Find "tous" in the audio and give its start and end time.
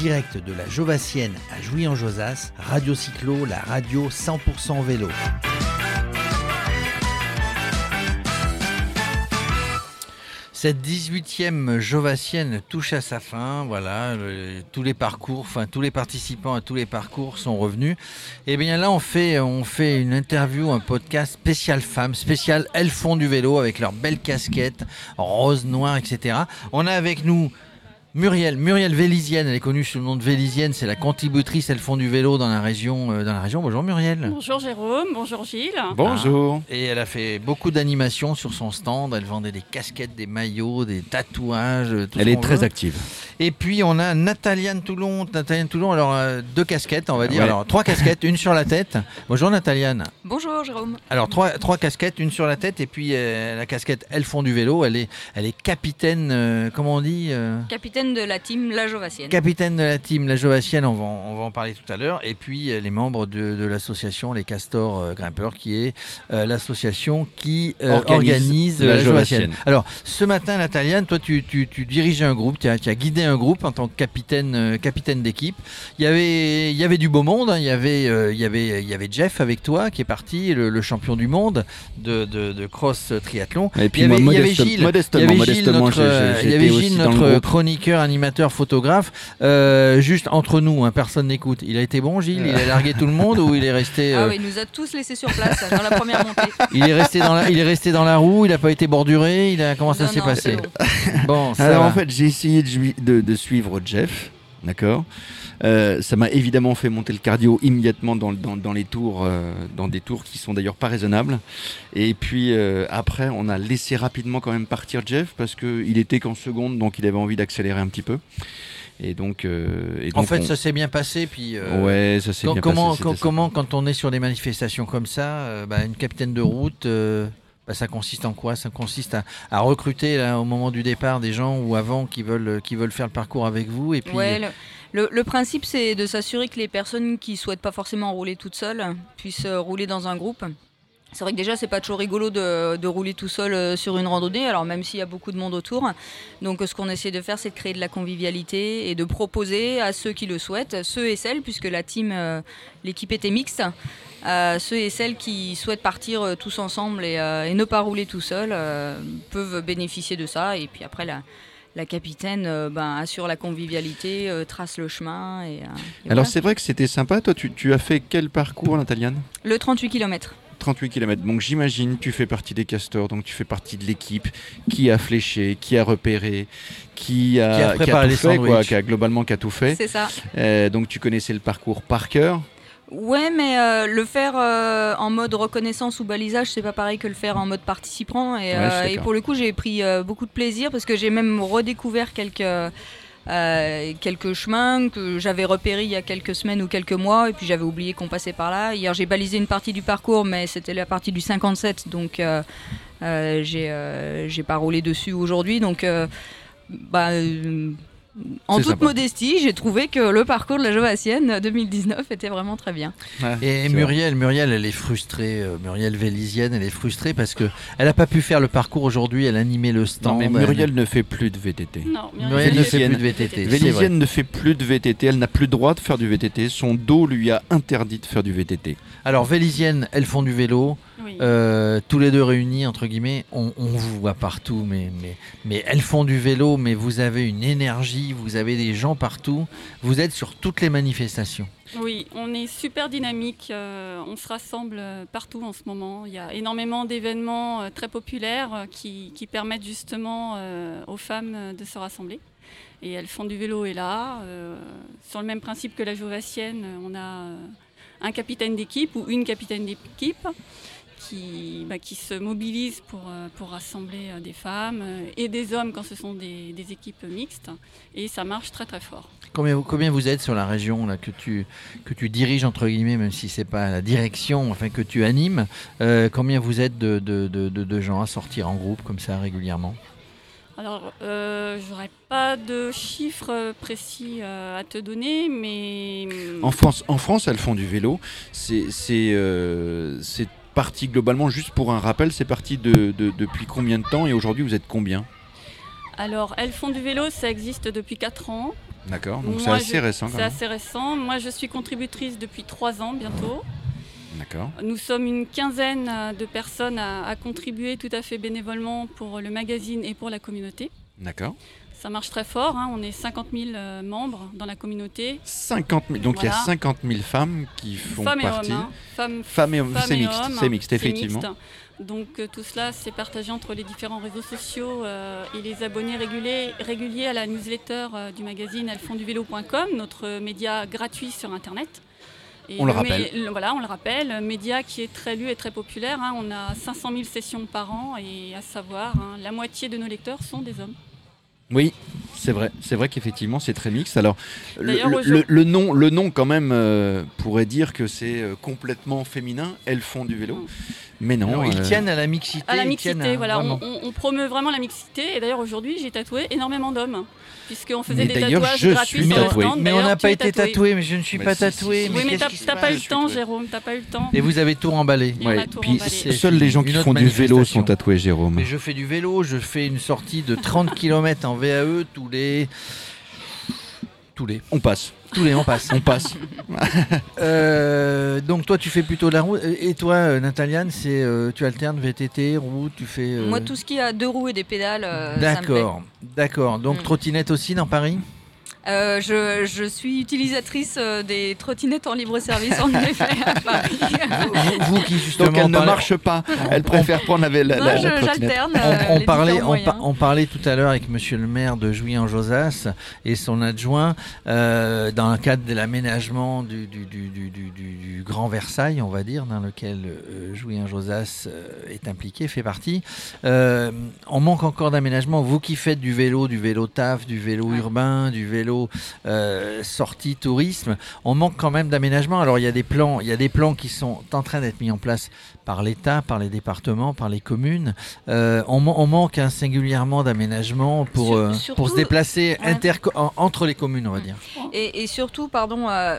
14.72-14.82, 15.66-15.82, 16.62-16.74, 94.66-94.92, 156.38-156.58, 231.88-231.98, 371.94-372.08, 374.14-374.26, 375.12-375.24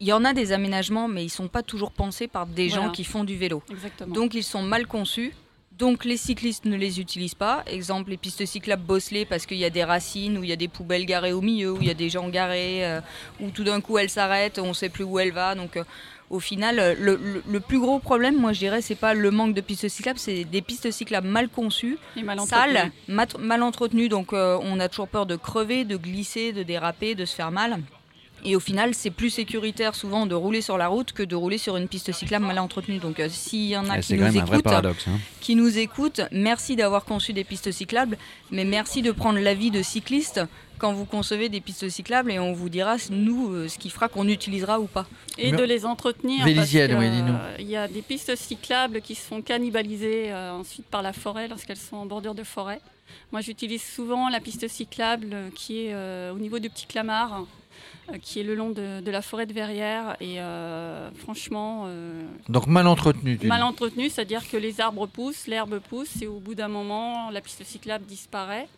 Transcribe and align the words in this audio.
il 0.00 0.06
y 0.06 0.12
en 0.12 0.24
a 0.24 0.32
des 0.32 0.52
aménagements, 0.52 1.08
mais 1.08 1.24
ils 1.24 1.28
sont 1.30 1.48
pas 1.48 1.62
toujours 1.62 1.92
pensés 1.92 2.26
par 2.26 2.46
des 2.46 2.68
Voilà. 2.68 2.84
gens 2.86 2.90
qui 2.90 3.04
font 3.04 3.22
du 3.24 3.36
vélo. 3.36 3.62
Exactement. 3.70 4.14
Donc 4.14 4.34
ils 4.34 4.42
sont 4.44 4.62
mal 4.62 4.86
conçus. 4.86 5.34
Donc 5.80 6.04
les 6.04 6.16
cyclistes 6.18 6.66
ne 6.66 6.76
les 6.76 7.00
utilisent 7.00 7.34
pas. 7.34 7.64
Exemple, 7.66 8.10
les 8.10 8.16
pistes 8.18 8.44
cyclables 8.46 8.82
bosselées 8.84 9.24
parce 9.24 9.46
qu'il 9.46 9.56
y 9.56 9.64
a 9.64 9.70
des 9.70 9.82
racines, 9.82 10.36
où 10.38 10.44
il 10.44 10.50
y 10.50 10.52
a 10.52 10.56
des 10.56 10.68
poubelles 10.68 11.06
garées 11.06 11.32
au 11.32 11.40
milieu, 11.40 11.72
où 11.72 11.78
il 11.80 11.88
y 11.88 11.90
a 11.90 11.94
des 11.94 12.10
gens 12.10 12.28
garés, 12.28 12.84
euh, 12.84 13.00
où 13.40 13.48
tout 13.50 13.64
d'un 13.64 13.80
coup 13.80 13.96
elle 13.98 14.10
s'arrête, 14.10 14.58
on 14.58 14.68
ne 14.68 14.72
sait 14.74 14.90
plus 14.90 15.04
où 15.04 15.18
elle 15.18 15.32
va. 15.32 15.54
Donc 15.54 15.76
euh, 15.78 15.84
au 16.28 16.38
final, 16.38 16.78
euh, 16.78 16.94
le, 16.98 17.16
le- 17.16 17.42
le 17.48 17.60
plus 17.60 17.80
gros 17.80 17.98
problème, 17.98 18.36
moi 18.36 18.52
je 18.52 18.58
dirais, 18.60 18.82
c'est 18.82 18.94
pas 18.94 19.14
le 19.14 19.30
manque 19.30 19.54
de 19.54 19.60
pistes 19.62 19.88
cyclables, 19.88 20.18
c'est 20.18 20.44
des 20.44 20.60
pistes 20.62 20.90
cyclables 20.90 21.26
mal 21.28 21.48
conçues, 21.48 21.96
Et 22.16 22.22
mal 22.22 22.38
sales, 22.46 22.92
mal 23.38 23.62
entretenues. 23.62 24.08
Donc 24.10 24.32
euh, 24.34 24.58
on 24.62 24.78
a 24.80 24.88
toujours 24.90 25.08
peur 25.08 25.24
de 25.24 25.36
crever, 25.36 25.84
de 25.84 25.96
glisser, 25.96 26.52
de 26.52 26.62
déraper, 26.62 27.14
de 27.14 27.24
se 27.24 27.34
faire 27.34 27.50
mal. 27.50 27.80
Et 28.44 28.56
au 28.56 28.60
final, 28.60 28.94
c'est 28.94 29.10
plus 29.10 29.30
sécuritaire 29.30 29.94
souvent 29.94 30.26
de 30.26 30.34
rouler 30.34 30.60
sur 30.62 30.78
la 30.78 30.88
route 30.88 31.12
que 31.12 31.22
de 31.22 31.34
rouler 31.36 31.58
sur 31.58 31.76
une 31.76 31.88
piste 31.88 32.10
cyclable 32.12 32.46
mal 32.46 32.58
entretenue. 32.58 32.98
Donc 32.98 33.20
euh, 33.20 33.28
s'il 33.28 33.66
y 33.68 33.76
en 33.76 33.88
a 33.88 33.98
qui 34.00 34.14
nous 34.14 34.36
écoutent, 34.36 34.62
paradoxe. 34.62 35.06
hein. 35.08 35.18
qui 35.40 35.54
nous 35.56 35.78
écoutent, 35.78 36.22
merci 36.32 36.76
d'avoir 36.76 37.04
conçu 37.04 37.32
des 37.32 37.44
pistes 37.44 37.70
cyclables, 37.72 38.16
mais 38.50 38.64
merci 38.64 39.02
de 39.02 39.12
prendre 39.12 39.38
l'avis 39.38 39.70
de 39.70 39.82
cyclistes 39.82 40.40
quand 40.78 40.94
vous 40.94 41.04
concevez 41.04 41.50
des 41.50 41.60
pistes 41.60 41.90
cyclables 41.90 42.32
et 42.32 42.38
on 42.38 42.54
vous 42.54 42.70
dira, 42.70 42.96
nous, 43.10 43.52
euh, 43.52 43.68
ce 43.68 43.76
qui 43.78 43.90
fera 43.90 44.08
qu'on 44.08 44.26
utilisera 44.28 44.80
ou 44.80 44.86
pas. 44.86 45.06
Et 45.36 45.52
Mais- 45.52 45.58
de 45.58 45.62
les 45.64 45.84
entretenir. 45.84 46.42
Vélisienne, 46.46 46.92
parce 46.92 47.04
que, 47.04 47.10
oui, 47.10 47.14
dis-nous. 47.14 47.34
euh, 47.36 47.56
Il 47.58 47.68
y 47.68 47.76
a 47.76 47.86
des 47.86 48.00
pistes 48.00 48.34
cyclables 48.34 49.02
qui 49.02 49.14
se 49.14 49.20
font 49.20 49.42
cannibaliser 49.42 50.32
euh, 50.32 50.52
ensuite 50.52 50.86
par 50.86 51.02
la 51.02 51.12
forêt 51.12 51.48
lorsqu'elles 51.48 51.76
sont 51.76 51.96
en 51.96 52.06
bordure 52.06 52.34
de 52.34 52.42
forêt. 52.44 52.80
Moi, 53.30 53.42
j'utilise 53.42 53.82
souvent 53.82 54.30
la 54.30 54.40
piste 54.40 54.66
cyclable 54.68 55.36
qui 55.54 55.84
est 55.86 55.92
euh, 55.92 56.32
au 56.32 56.38
niveau 56.38 56.58
du 56.58 56.70
Petit 56.70 56.86
Clamart, 56.86 57.44
qui 58.22 58.40
est 58.40 58.42
le 58.42 58.54
long 58.54 58.70
de, 58.70 59.00
de 59.00 59.10
la 59.10 59.22
forêt 59.22 59.46
de 59.46 59.52
Verrières. 59.52 60.16
Et 60.20 60.40
euh, 60.40 61.10
franchement, 61.12 61.84
euh, 61.86 62.22
Donc 62.48 62.66
mal 62.66 62.86
entretenu. 62.86 63.38
mal 63.44 63.62
entretenu, 63.62 64.08
c'est-à-dire 64.08 64.48
que 64.48 64.56
les 64.56 64.80
arbres 64.80 65.06
poussent, 65.06 65.46
l'herbe 65.46 65.78
pousse, 65.80 66.20
et 66.22 66.26
au 66.26 66.40
bout 66.40 66.54
d'un 66.54 66.68
moment, 66.68 67.30
la 67.30 67.40
piste 67.40 67.64
cyclable 67.64 68.04
disparaît. 68.06 68.68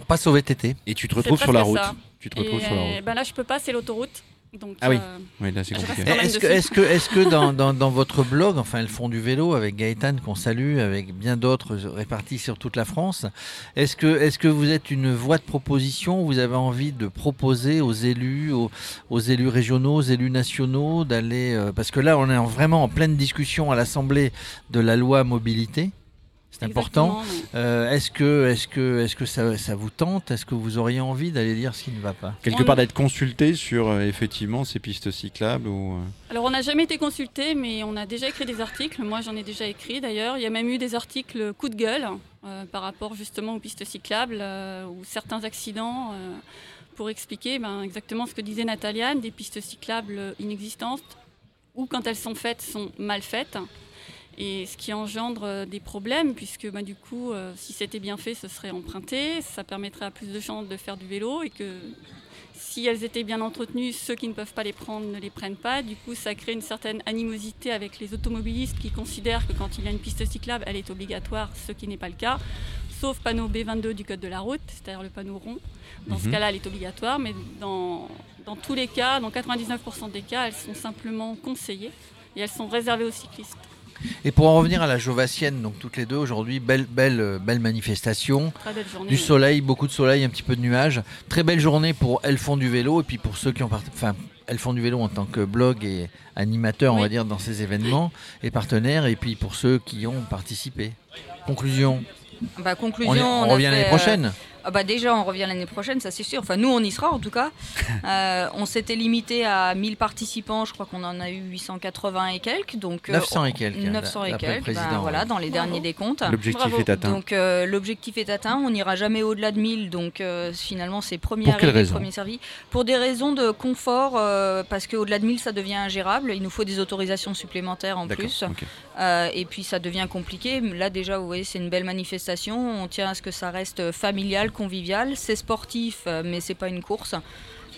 On 0.00 0.04
passe 0.06 0.26
au 0.26 0.32
VTT. 0.32 0.76
Et 0.86 0.94
tu 0.94 1.06
te 1.08 1.14
retrouves 1.14 1.40
sur 1.40 1.52
la 1.52 1.62
route. 1.62 1.78
ça. 1.78 1.94
Tu 2.18 2.28
te 2.30 2.38
retrouves 2.38 2.60
Et, 2.60 2.64
sur 2.64 2.74
la 2.74 2.80
euh, 2.80 2.94
route. 2.96 3.04
ben 3.04 3.14
là, 3.14 3.22
je 3.22 3.32
peux 3.32 3.44
pas, 3.44 3.58
c'est 3.58 3.72
l'autoroute. 3.72 4.22
Donc, 4.60 4.76
Ah 4.80 4.88
oui. 4.88 4.96
euh, 5.00 5.18
Oui, 5.40 5.48
Est-ce 5.48 6.38
que, 6.38 6.46
dessus. 6.46 6.52
est-ce 6.52 6.70
que, 6.70 6.80
est-ce 6.80 7.08
que 7.10 7.28
dans, 7.28 7.52
dans- 7.52 7.74
dans 7.74 7.90
votre 7.90 8.22
blog, 8.22 8.56
enfin 8.56 8.78
elles 8.78 8.88
font 8.88 9.08
du 9.08 9.20
vélo 9.20 9.54
avec 9.54 9.74
Gaëtan 9.74 10.16
qu'on 10.24 10.36
salue, 10.36 10.78
avec 10.78 11.12
bien 11.12 11.36
d'autres 11.36 11.74
répartis 11.74 12.38
sur 12.38 12.56
toute 12.56 12.76
la 12.76 12.84
France, 12.84 13.26
est-ce 13.74 13.96
que, 13.96 14.06
est-ce 14.06 14.38
que 14.38 14.46
vous 14.46 14.70
êtes 14.70 14.90
une 14.92 15.12
voie 15.12 15.38
de 15.38 15.42
proposition 15.42 16.24
Vous 16.24 16.38
avez 16.38 16.54
envie 16.54 16.92
de 16.92 17.08
proposer 17.08 17.80
aux 17.80 17.92
élus, 17.92 18.52
aux, 18.52 18.70
aux 19.10 19.18
élus 19.20 19.48
régionaux, 19.48 19.96
aux 19.96 20.02
élus 20.02 20.30
nationaux 20.30 21.04
d'aller... 21.04 21.54
euh, 21.54 21.72
parce 21.72 21.90
que 21.90 21.98
là 22.00 22.16
on 22.16 22.30
est 22.30 22.36
en- 22.36 22.46
vraiment 22.46 22.84
en 22.84 22.88
pleine 22.88 23.16
discussion 23.16 23.72
à 23.72 23.74
l'Assemblée 23.74 24.32
de 24.70 24.78
la 24.80 24.94
loi 24.96 25.24
mobilité. 25.24 25.90
C'est 26.56 26.66
important. 26.66 27.22
Euh, 27.54 27.90
est-ce 27.90 28.10
que, 28.10 28.46
est-ce 28.48 28.68
que, 28.68 29.00
est-ce 29.00 29.16
que 29.16 29.26
ça, 29.26 29.56
ça 29.58 29.74
vous 29.74 29.90
tente? 29.90 30.30
Est-ce 30.30 30.46
que 30.46 30.54
vous 30.54 30.78
auriez 30.78 31.00
envie 31.00 31.32
d'aller 31.32 31.54
dire 31.54 31.74
ce 31.74 31.84
qui 31.84 31.90
ne 31.90 32.00
va 32.00 32.12
pas? 32.12 32.34
Quelque 32.42 32.62
On- 32.62 32.64
part 32.64 32.76
d'être 32.76 32.92
consulté 32.92 33.54
sur 33.54 33.88
euh, 33.88 34.02
effectivement 34.02 34.64
ces 34.64 34.78
pistes 34.78 35.10
cyclables 35.10 35.66
ou. 35.66 35.94
euh, 35.94 36.02
Alors 36.30 36.44
on 36.44 36.50
n'a 36.50 36.62
jamais 36.62 36.84
été 36.84 36.96
consulté, 36.96 37.54
mais 37.56 37.82
on 37.82 37.96
a 37.96 38.06
déjà 38.06 38.28
écrit 38.28 38.46
des 38.46 38.60
articles. 38.60 39.02
Moi 39.02 39.20
j'en 39.20 39.34
ai 39.36 39.42
déjà 39.42 39.66
écrit 39.66 40.00
d'ailleurs. 40.00 40.36
Il 40.36 40.42
y 40.42 40.46
a 40.46 40.50
même 40.50 40.68
eu 40.68 40.78
des 40.78 40.94
articles 40.94 41.52
coup 41.54 41.68
de 41.68 41.74
gueule 41.76 42.06
euh, 42.44 42.64
par 42.66 42.82
rapport 42.82 43.14
justement 43.14 43.54
aux 43.56 43.60
pistes 43.60 43.84
cyclables 43.84 44.38
euh, 44.40 44.86
ou 44.86 45.02
certains 45.04 45.42
accidents 45.42 46.12
euh, 46.12 46.34
pour 46.94 47.10
expliquer 47.10 47.58
ben, 47.58 47.82
exactement 47.82 48.26
ce 48.26 48.34
que 48.34 48.40
disait 48.40 48.64
Nataliane, 48.64 49.18
des 49.20 49.32
pistes 49.32 49.60
cyclables 49.60 50.34
inexistantes 50.38 51.02
ou 51.74 51.86
quand 51.86 52.06
elles 52.06 52.14
sont 52.14 52.36
faites 52.36 52.62
sont 52.62 52.92
mal 52.98 53.20
faites. 53.22 53.58
Et 54.38 54.66
ce 54.66 54.76
qui 54.76 54.92
engendre 54.92 55.44
euh, 55.44 55.64
des 55.66 55.80
problèmes, 55.80 56.34
puisque 56.34 56.68
ben, 56.70 56.82
du 56.82 56.94
coup, 56.94 57.32
euh, 57.32 57.52
si 57.56 57.72
c'était 57.72 58.00
bien 58.00 58.16
fait, 58.16 58.34
ce 58.34 58.48
serait 58.48 58.70
emprunté, 58.70 59.40
ça 59.42 59.62
permettrait 59.64 60.06
à 60.06 60.10
plus 60.10 60.26
de 60.26 60.40
gens 60.40 60.62
de 60.62 60.76
faire 60.76 60.96
du 60.96 61.06
vélo, 61.06 61.42
et 61.42 61.50
que 61.50 61.78
si 62.54 62.86
elles 62.86 63.04
étaient 63.04 63.22
bien 63.24 63.40
entretenues, 63.40 63.92
ceux 63.92 64.14
qui 64.14 64.26
ne 64.28 64.32
peuvent 64.32 64.52
pas 64.54 64.62
les 64.64 64.72
prendre 64.72 65.06
ne 65.06 65.18
les 65.20 65.30
prennent 65.30 65.56
pas. 65.56 65.82
Du 65.82 65.96
coup, 65.96 66.14
ça 66.14 66.34
crée 66.34 66.52
une 66.52 66.62
certaine 66.62 67.02
animosité 67.06 67.70
avec 67.72 67.98
les 68.00 68.12
automobilistes 68.14 68.78
qui 68.78 68.90
considèrent 68.90 69.46
que 69.46 69.52
quand 69.52 69.78
il 69.78 69.84
y 69.84 69.88
a 69.88 69.90
une 69.90 69.98
piste 69.98 70.24
cyclable, 70.24 70.64
elle 70.66 70.76
est 70.76 70.90
obligatoire, 70.90 71.50
ce 71.66 71.72
qui 71.72 71.86
n'est 71.88 71.96
pas 71.96 72.08
le 72.08 72.14
cas. 72.16 72.38
Sauf 73.00 73.18
panneau 73.20 73.48
B22 73.48 73.92
du 73.92 74.04
Code 74.04 74.20
de 74.20 74.28
la 74.28 74.40
route, 74.40 74.60
c'est-à-dire 74.68 75.02
le 75.02 75.10
panneau 75.10 75.38
rond. 75.38 75.58
Dans 76.06 76.18
ce 76.18 76.26
Mhm. 76.26 76.32
cas-là, 76.32 76.48
elle 76.50 76.56
est 76.56 76.66
obligatoire, 76.66 77.18
mais 77.18 77.34
dans, 77.60 78.08
dans 78.46 78.56
tous 78.56 78.74
les 78.74 78.86
cas, 78.88 79.20
dans 79.20 79.30
99% 79.30 80.08
des 80.10 80.22
cas, 80.22 80.46
elles 80.46 80.54
sont 80.54 80.74
simplement 80.74 81.34
conseillées 81.36 81.90
et 82.36 82.40
elles 82.40 82.48
sont 82.48 82.68
réservées 82.68 83.04
aux 83.04 83.10
cyclistes. 83.10 83.56
Et 84.24 84.30
pour 84.32 84.46
en 84.46 84.56
revenir 84.56 84.82
à 84.82 84.86
la 84.86 84.98
Jovassienne, 84.98 85.62
donc 85.62 85.78
toutes 85.78 85.96
les 85.96 86.06
deux 86.06 86.16
aujourd'hui, 86.16 86.60
belle, 86.60 86.86
belle, 86.88 87.20
euh, 87.20 87.38
belle 87.38 87.60
manifestation. 87.60 88.52
Très 88.60 88.72
belle 88.72 88.86
journée. 88.86 89.08
Du 89.08 89.16
soleil, 89.16 89.60
beaucoup 89.60 89.86
de 89.86 89.92
soleil, 89.92 90.24
un 90.24 90.28
petit 90.28 90.42
peu 90.42 90.56
de 90.56 90.60
nuages. 90.60 91.02
Très 91.28 91.42
belle 91.42 91.60
journée 91.60 91.92
pour 91.92 92.20
Elles 92.22 92.38
font 92.38 92.56
du 92.56 92.68
vélo 92.68 93.00
et 93.00 93.04
puis 93.04 93.18
pour 93.18 93.36
ceux 93.36 93.52
qui 93.52 93.62
ont 93.62 93.68
part- 93.68 93.82
enfin 93.92 94.14
Elles 94.46 94.58
font 94.58 94.74
du 94.74 94.82
vélo 94.82 95.00
en 95.00 95.08
tant 95.08 95.24
que 95.24 95.44
blog 95.44 95.84
et 95.84 96.08
animateur, 96.36 96.94
on 96.94 97.00
va 97.00 97.08
dire, 97.08 97.24
dans 97.24 97.38
ces 97.38 97.62
événements 97.62 98.12
et 98.42 98.50
partenaires 98.50 99.06
et 99.06 99.16
puis 99.16 99.36
pour 99.36 99.54
ceux 99.54 99.78
qui 99.78 100.06
ont 100.06 100.20
participé. 100.28 100.92
Conclusion. 101.46 102.02
Bah, 102.58 102.72
On, 102.72 102.76
conclusion, 102.76 103.42
on 103.44 103.48
revient 103.48 103.64
l'année 103.64 103.84
euh, 103.86 103.88
prochaine. 103.88 104.32
Ah 104.64 104.70
bah 104.70 104.84
déjà, 104.84 105.14
on 105.14 105.24
revient 105.24 105.46
l'année 105.46 105.66
prochaine, 105.66 106.00
ça 106.00 106.10
c'est 106.10 106.22
sûr. 106.22 106.40
Enfin, 106.40 106.56
nous, 106.56 106.68
on 106.68 106.80
y 106.80 106.90
sera 106.90 107.10
en 107.10 107.18
tout 107.18 107.30
cas. 107.30 107.50
Euh, 108.04 108.48
on 108.54 108.66
s'était 108.66 108.96
limité 108.96 109.46
à 109.46 109.74
1000 109.74 109.96
participants, 109.96 110.64
je 110.66 110.72
crois 110.74 110.84
qu'on 110.84 111.04
en 111.04 111.20
a 111.20 111.30
eu 111.30 111.38
880 111.38 112.26
et 112.28 112.38
quelques. 112.38 112.76
Donc, 112.76 113.08
euh, 113.08 113.14
900 113.14 113.44
et 113.46 113.52
quelques. 113.52 113.78
900 113.78 114.24
et 114.24 114.30
quelques, 114.32 114.42
ben 114.42 114.62
président, 114.62 115.00
voilà, 115.00 115.24
dans 115.24 115.38
les 115.38 115.48
Bravo. 115.48 115.66
derniers 115.66 115.80
décomptes. 115.80 116.22
L'objectif 116.30 116.78
est 116.78 116.90
atteint. 116.90 117.10
Donc 117.10 117.32
euh, 117.32 117.66
l'objectif 117.66 118.18
est 118.18 118.28
atteint, 118.30 118.56
on 118.56 118.70
n'ira 118.70 118.96
jamais 118.96 119.22
au-delà 119.22 119.52
de 119.52 119.58
1000, 119.60 119.90
donc 119.90 120.20
euh, 120.20 120.52
finalement 120.52 121.00
c'est 121.00 121.18
premier 121.18 121.50
arrivé, 121.50 121.84
premier 121.84 122.10
servi. 122.10 122.40
Pour 122.70 122.84
des 122.84 122.96
raisons 122.96 123.32
de 123.32 123.50
confort, 123.50 124.14
euh, 124.16 124.62
parce 124.68 124.86
qu'au-delà 124.86 125.18
de 125.18 125.26
1000 125.26 125.38
ça 125.38 125.52
devient 125.52 125.74
ingérable, 125.74 126.32
il 126.34 126.42
nous 126.42 126.50
faut 126.50 126.64
des 126.64 126.78
autorisations 126.80 127.34
supplémentaires 127.34 127.98
en 127.98 128.08
plus. 128.08 128.44
Euh, 128.98 129.28
et 129.34 129.44
puis 129.44 129.64
ça 129.64 129.78
devient 129.78 130.06
compliqué. 130.08 130.60
Là 130.60 130.90
déjà 130.90 131.18
vous 131.18 131.26
voyez 131.26 131.44
c'est 131.44 131.58
une 131.58 131.70
belle 131.70 131.84
manifestation, 131.84 132.82
on 132.82 132.88
tient 132.88 133.10
à 133.10 133.14
ce 133.14 133.22
que 133.22 133.30
ça 133.30 133.50
reste 133.50 133.92
familial, 133.92 134.50
convivial, 134.54 135.12
c'est 135.16 135.36
sportif 135.36 136.04
euh, 136.06 136.22
mais 136.24 136.40
c'est 136.40 136.54
pas 136.54 136.68
une 136.68 136.82
course. 136.82 137.14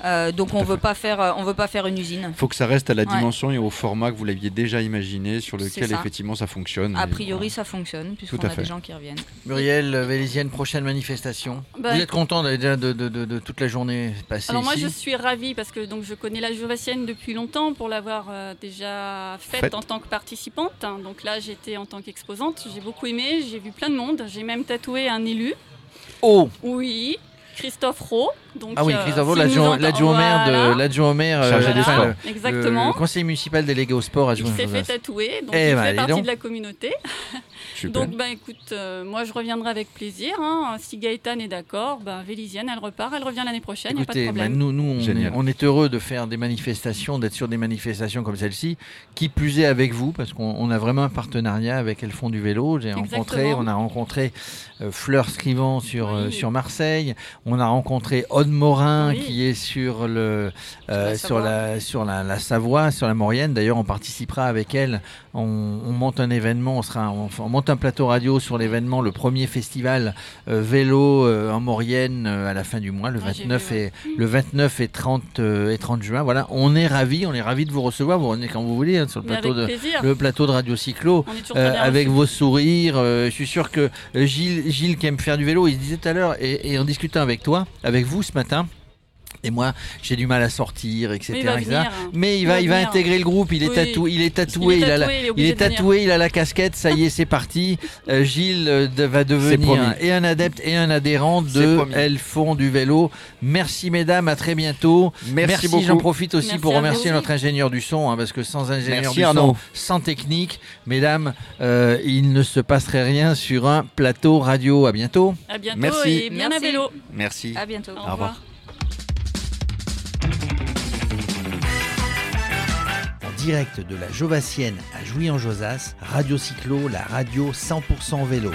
Euh, 0.05 0.31
donc 0.31 0.53
on 0.53 0.63
veut 0.63 0.77
pas 0.77 0.93
faire, 0.93 1.23
euh, 1.23 1.33
on 1.39 1.43
veut 1.43 1.55
pas 1.55 1.69
faire 1.69 1.87
une 1.87 1.97
usine. 1.97 2.31
faut 2.37 2.49
que 2.49 2.55
ça 2.55 2.67
reste 2.67 2.91
à 2.91 2.95
la 2.95 3.05
Ouais. 3.05 3.17
dimension 3.17 3.51
et 3.51 3.57
au 3.57 3.71
format 3.71 4.13
que 4.13 4.17
vous 4.19 4.27
l'aviez 4.27 4.51
déjà 4.51 4.83
imaginé, 4.83 5.41
sur 5.41 5.57
lequel 5.57 5.89
ça. 5.89 5.95
effectivement 5.99 6.35
ça 6.35 6.47
fonctionne. 6.47 6.95
A 6.97 7.07
priori 7.07 7.49
ça 7.49 7.65
fonctionne 7.65 8.15
puisqu'on 8.15 8.37
Tout 8.37 8.47
à 8.47 8.51
a 8.51 8.53
fait. 8.53 8.61
des 8.61 8.69
gens 8.69 8.81
qui 8.81 8.93
reviennent. 8.93 9.17
Muriel 9.47 9.97
Vélisienne, 10.07 10.51
prochaine 10.51 10.85
manifestation. 10.85 11.65
Bah, 11.81 11.95
Vous 11.95 12.01
êtes 12.03 12.11
content 12.11 12.43
de, 12.43 12.57
de- 12.57 12.93
de- 12.93 13.09
de 13.25 13.39
toute 13.39 13.59
la 13.59 13.69
journée 13.69 14.13
passée 14.29 14.51
Alors 14.51 14.63
moi 14.63 14.75
ici 14.75 14.83
je 14.83 14.89
suis 14.89 15.17
ravie 15.17 15.55
parce 15.55 15.73
que 15.73 15.87
donc 15.87 16.03
je 16.05 16.13
connais 16.13 16.41
la 16.41 16.53
Jovassienne 16.53 17.07
depuis 17.07 17.33
longtemps 17.33 17.73
pour 17.73 17.89
l'avoir 17.89 18.27
euh, 18.31 18.53
déjà 18.61 19.39
faite 19.41 19.61
Faite. 19.63 19.75
en 19.75 19.81
tant 19.83 19.99
que 19.99 20.09
participante. 20.09 20.73
hein. 20.85 20.99
Donc 21.03 21.25
là 21.25 21.41
j'étais 21.41 21.79
en 21.79 21.87
tant 21.87 22.03
qu'exposante, 22.03 22.69
j'ai 22.75 22.83
beaucoup 22.83 23.07
aimé, 23.07 23.41
j'ai 23.51 23.61
vu 23.61 23.71
plein 23.73 23.89
de 23.89 23.97
monde, 23.97 24.25
j'ai 24.27 24.43
même 24.43 24.65
tatoué 24.65 25.09
un 25.09 25.25
élu. 25.25 25.55
Oh 26.23 26.49
Oui, 26.63 27.19
Christophe 27.57 28.01
Rowe. 28.01 28.29
Donc, 28.59 28.73
Ah 28.77 28.85
oui, 28.85 28.95
euh, 28.95 29.03
Christophe, 29.03 29.29
s'il 29.35 29.39
l'adjoint 29.39 30.17
maire 30.17 30.43
Voilà. 30.47 30.75
de 30.75 30.79
l'adjoint 30.79 31.11
au 31.11 31.15
maire 31.15 31.43
euh, 31.43 31.51
Chargé 31.51 31.73
des 31.75 31.81
enfin, 31.81 31.93
sports. 31.93 32.07
le- 32.25 32.31
Exactement. 32.31 32.87
Le, 32.89 32.93
conseiller 32.95 33.25
municipal 33.25 33.65
délégué 33.67 33.93
au 33.93 34.01
sport 34.01 34.29
il 34.31 34.33
adjoint. 34.33 34.57
s'est 34.57 34.67
fait 34.67 34.83
tatouer, 34.83 35.43
donc 35.43 35.55
Eh 35.55 35.71
il 35.71 35.75
ben, 35.75 35.83
fait 35.85 35.95
partie 35.95 36.13
donc. 36.13 36.23
de 36.23 36.27
la 36.27 36.37
communauté. 36.37 36.93
Super. 37.75 37.93
Donc, 38.07 38.17
ben, 38.17 38.27
écoute, 38.33 38.57
euh, 38.73 39.05
moi 39.05 39.25
je 39.25 39.33
reviendrai 39.33 39.69
avec 39.71 39.93
plaisir. 39.93 40.35
hein. 40.41 40.77
Si 40.79 40.97
Gaëtan 40.97 41.39
est 41.39 41.49
d'accord, 41.49 41.99
ben, 42.01 42.23
Vélisienne, 42.23 42.71
elle 42.73 42.79
repart, 42.79 43.13
elle 43.15 43.25
revient 43.25 43.43
l'année 43.45 43.61
prochaine, 43.61 43.93
il 43.93 43.97
n'y 43.97 44.03
a 44.03 44.07
pas 44.07 44.15
de 44.15 44.19
Écoutez, 44.21 44.33
bah, 44.33 44.45
problème. 44.45 44.57
nous, 44.59 44.73
nous 44.73 44.95
on, 44.95 44.99
est, 44.99 45.03
Génial. 45.03 45.33
on 45.35 45.47
est 45.47 45.63
heureux 45.65 45.89
de 45.91 45.99
faire 45.99 46.27
des 46.27 46.37
manifestations, 46.39 47.19
d'être 47.19 47.35
sur 47.35 47.49
des 47.49 47.59
manifestations 47.59 48.23
comme 48.23 48.37
celle-ci, 48.37 48.79
qui 49.15 49.29
plus 49.29 49.59
est 49.61 49.67
avec 49.67 49.93
vous, 49.93 50.13
parce 50.13 50.33
qu'on 50.33 50.55
on 50.59 50.71
a 50.71 50.79
vraiment 50.79 51.03
un 51.03 51.09
partenariat 51.11 51.77
avec 51.77 52.03
Elles 52.03 52.13
font 52.13 52.31
du 52.31 52.41
vélo. 52.41 52.79
J'ai 52.81 52.93
rencontré, 52.95 53.53
on 53.53 53.67
a 53.67 53.75
rencontré 53.75 54.33
euh, 54.81 54.91
Fleur 54.91 55.29
Scrivant 55.29 55.81
sur, 55.81 56.15
euh, 56.15 56.31
sur 56.31 56.51
Marseille, 56.51 57.15
on 57.49 57.61
a 57.61 57.67
rencontré 57.67 58.25
Aude 58.31 58.49
Morin 58.49 59.11
Oui. 59.11 59.21
qui 59.21 59.45
est 59.45 59.55
sur, 59.55 60.09
le, 60.09 60.51
euh, 60.91 61.11
la 61.11 61.17
sur, 61.17 61.29
Savoie. 61.29 61.43
la, 61.45 61.81
sur 61.81 62.05
la, 62.05 62.23
la 62.25 62.39
Savoie, 62.41 62.91
sur 62.91 63.07
la 63.07 63.15
Maurienne. 63.15 63.55
D'ailleurs, 63.55 63.77
on 63.79 63.85
participera 63.85 64.47
avec 64.47 64.75
elle. 64.75 65.01
On, 65.33 65.43
on 65.87 65.93
monte 65.93 66.19
un 66.19 66.31
événement, 66.31 66.79
on, 66.79 66.83
sera, 66.83 67.11
on, 67.11 67.29
on 67.39 67.49
monte 67.49 67.71
un 67.71 67.77
plateau 67.77 68.07
radio 68.09 68.41
sur 68.41 68.59
l'événement, 68.59 69.01
le 69.03 69.13
premier 69.13 69.47
festival 69.47 70.15
euh, 70.49 70.61
vélo 70.63 71.27
euh, 71.27 71.53
en 71.53 71.61
Maurienne 71.61 72.27
à 72.27 72.53
la 72.55 72.65
fin 72.65 72.81
du 72.81 72.91
mois, 72.91 73.11
le 73.11 73.21
Ah, 73.25 73.33
j'ai 73.33 73.43
29 73.45 73.69
vu, 73.71 73.77
ouais. 73.77 73.93
et 74.15 74.17
le 74.19 74.27
29 74.27 74.81
et 74.81 74.89
30 74.89 75.23
euh, 75.39 75.73
et 75.73 75.79
30 75.79 76.03
juin. 76.03 76.23
Voilà, 76.23 76.47
on 76.51 76.75
est 76.75 76.87
ravis, 76.87 77.27
on 77.27 77.35
est 77.35 77.43
ravis 77.43 77.65
de 77.67 77.71
vous 77.73 77.83
recevoir. 77.83 78.19
Vous 78.19 78.29
revenez 78.29 78.49
quand 78.49 78.63
vous 78.63 78.75
voulez 78.75 78.97
hein, 78.99 79.07
sur 79.09 79.21
le 79.21 79.27
Mais 79.29 79.35
plateau 79.41 79.55
de 79.55 79.67
plaisir. 79.67 80.01
le 80.03 80.15
plateau 80.15 80.47
de 80.47 80.53
Radio 80.53 80.75
Cyclo. 80.75 81.25
Avec 81.55 82.09
vos 82.09 82.27
sourires, 82.27 82.97
je 82.97 83.31
suis 83.31 83.47
sûr 83.47 83.71
que 83.71 83.91
Gilles, 84.15 84.65
Gilles 84.71 84.97
qui 84.97 85.07
aime 85.07 85.19
faire 85.19 85.37
du 85.39 85.45
vélo, 85.45 85.69
il 85.69 85.75
se 85.75 85.79
disait 85.79 85.97
tout 85.99 86.09
à 86.09 86.13
l'heure, 86.13 86.35
et, 86.41 86.73
et 86.73 86.79
en 86.79 86.85
discutant 86.85 87.21
avec 87.21 87.36
toi, 87.43 87.67
avec 87.83 88.05
vous 88.07 88.23
ce 88.23 88.33
matin, 88.35 88.67
et 89.47 89.51
moi 89.51 89.73
j'ai 90.03 90.17
du 90.17 90.27
mal 90.27 90.43
à 90.43 90.49
sortir, 90.51 91.13
etc. 91.13 91.33
Mais 91.35 91.41
il 91.41 91.47
va 91.47 91.55
etc. 91.55 91.67
venir. 91.71 91.93
Mais 92.13 92.37
il 92.37 92.41
Il 92.43 92.47
va, 92.47 92.55
va 92.55 92.61
il 92.61 92.69
va 92.69 92.75
venir. 92.77 92.89
intégrer 92.89 93.19
le 93.19 93.25
groupe, 93.25 93.53
il 93.53 93.63
est, 93.63 93.69
Oui. 93.69 93.75
tatoué, 93.75 94.11
il 94.13 94.23
est 94.23 94.35
tatoué, 94.35 94.77
Il 94.77 94.83
est 94.83 94.87
il 94.87 94.91
a 94.91 94.99
la- 94.99 95.07
tatoué, 95.07 95.33
il 95.37 95.47
est 95.47 95.55
tatoué, 95.55 96.03
il 96.05 96.11
a 96.11 96.19
la 96.19 96.29
casquette, 96.31 96.77
ça 96.77 96.91
y 96.91 97.05
est, 97.05 97.11
c'est 97.11 97.27
parti. 97.27 97.79
Euh, 98.09 98.23
Gilles 98.25 98.67
euh, 98.69 98.87
de- 98.87 99.03
va 99.05 99.25
devenir 99.25 99.95
et 100.01 100.13
un 100.13 100.23
adepte 100.23 100.61
et 100.65 100.77
un 100.77 100.91
adhérent 100.91 101.43
de. 101.43 101.79
Elles 101.95 102.19
font 102.19 102.55
du 102.55 102.71
vélo. 102.71 103.11
Merci 103.43 103.91
mesdames, 103.91 104.29
à 104.29 104.37
très 104.37 104.55
bientôt. 104.55 105.13
Merci, 105.33 105.69
J'en 105.69 105.95
beaucoup. 105.95 105.99
profite 105.99 106.35
aussi 106.35 106.49
Merci 106.49 106.61
pour 106.61 106.75
remercier 106.75 107.11
notre 107.11 107.31
ingénieur 107.31 107.71
du 107.71 107.81
son, 107.81 108.11
hein, 108.11 108.17
parce 108.17 108.33
que 108.33 108.43
sans 108.43 108.71
ingénieur 108.71 109.01
Merci, 109.03 109.17
du 109.17 109.25
Arnaud. 109.25 109.57
son, 109.75 109.81
sans 109.97 110.01
technique, 110.01 110.61
mesdames, 110.87 111.33
euh, 111.61 111.99
il 112.05 112.33
ne 112.33 112.43
se 112.43 112.61
passerait 112.61 113.03
rien 113.05 113.35
sur 113.35 113.67
un 113.67 113.85
plateau 113.97 114.39
radio. 114.39 114.87
À 114.87 114.93
bientôt. 114.93 115.35
À 115.49 115.59
bientôt 115.59 115.79
Merci. 115.81 116.11
et 116.27 116.31
bien 116.31 116.49
Merci. 116.49 116.65
à 116.65 116.69
vélo. 116.69 116.91
Merci. 117.13 117.55
À 117.57 117.67
bientôt. 117.67 117.93
Au 117.93 117.95
revoir. 117.97 118.13
revoir. 118.13 118.46
Direct 123.47 123.79
de 123.79 123.95
la 123.95 124.11
Jovassienne 124.11 124.75
à 124.93 125.05
Jouy-en-Josas, 125.05 125.95
Radio 126.01 126.37
Cyclo, 126.37 126.89
la 126.89 127.03
radio 127.03 127.53
100% 127.53 128.27
vélo. 128.27 128.51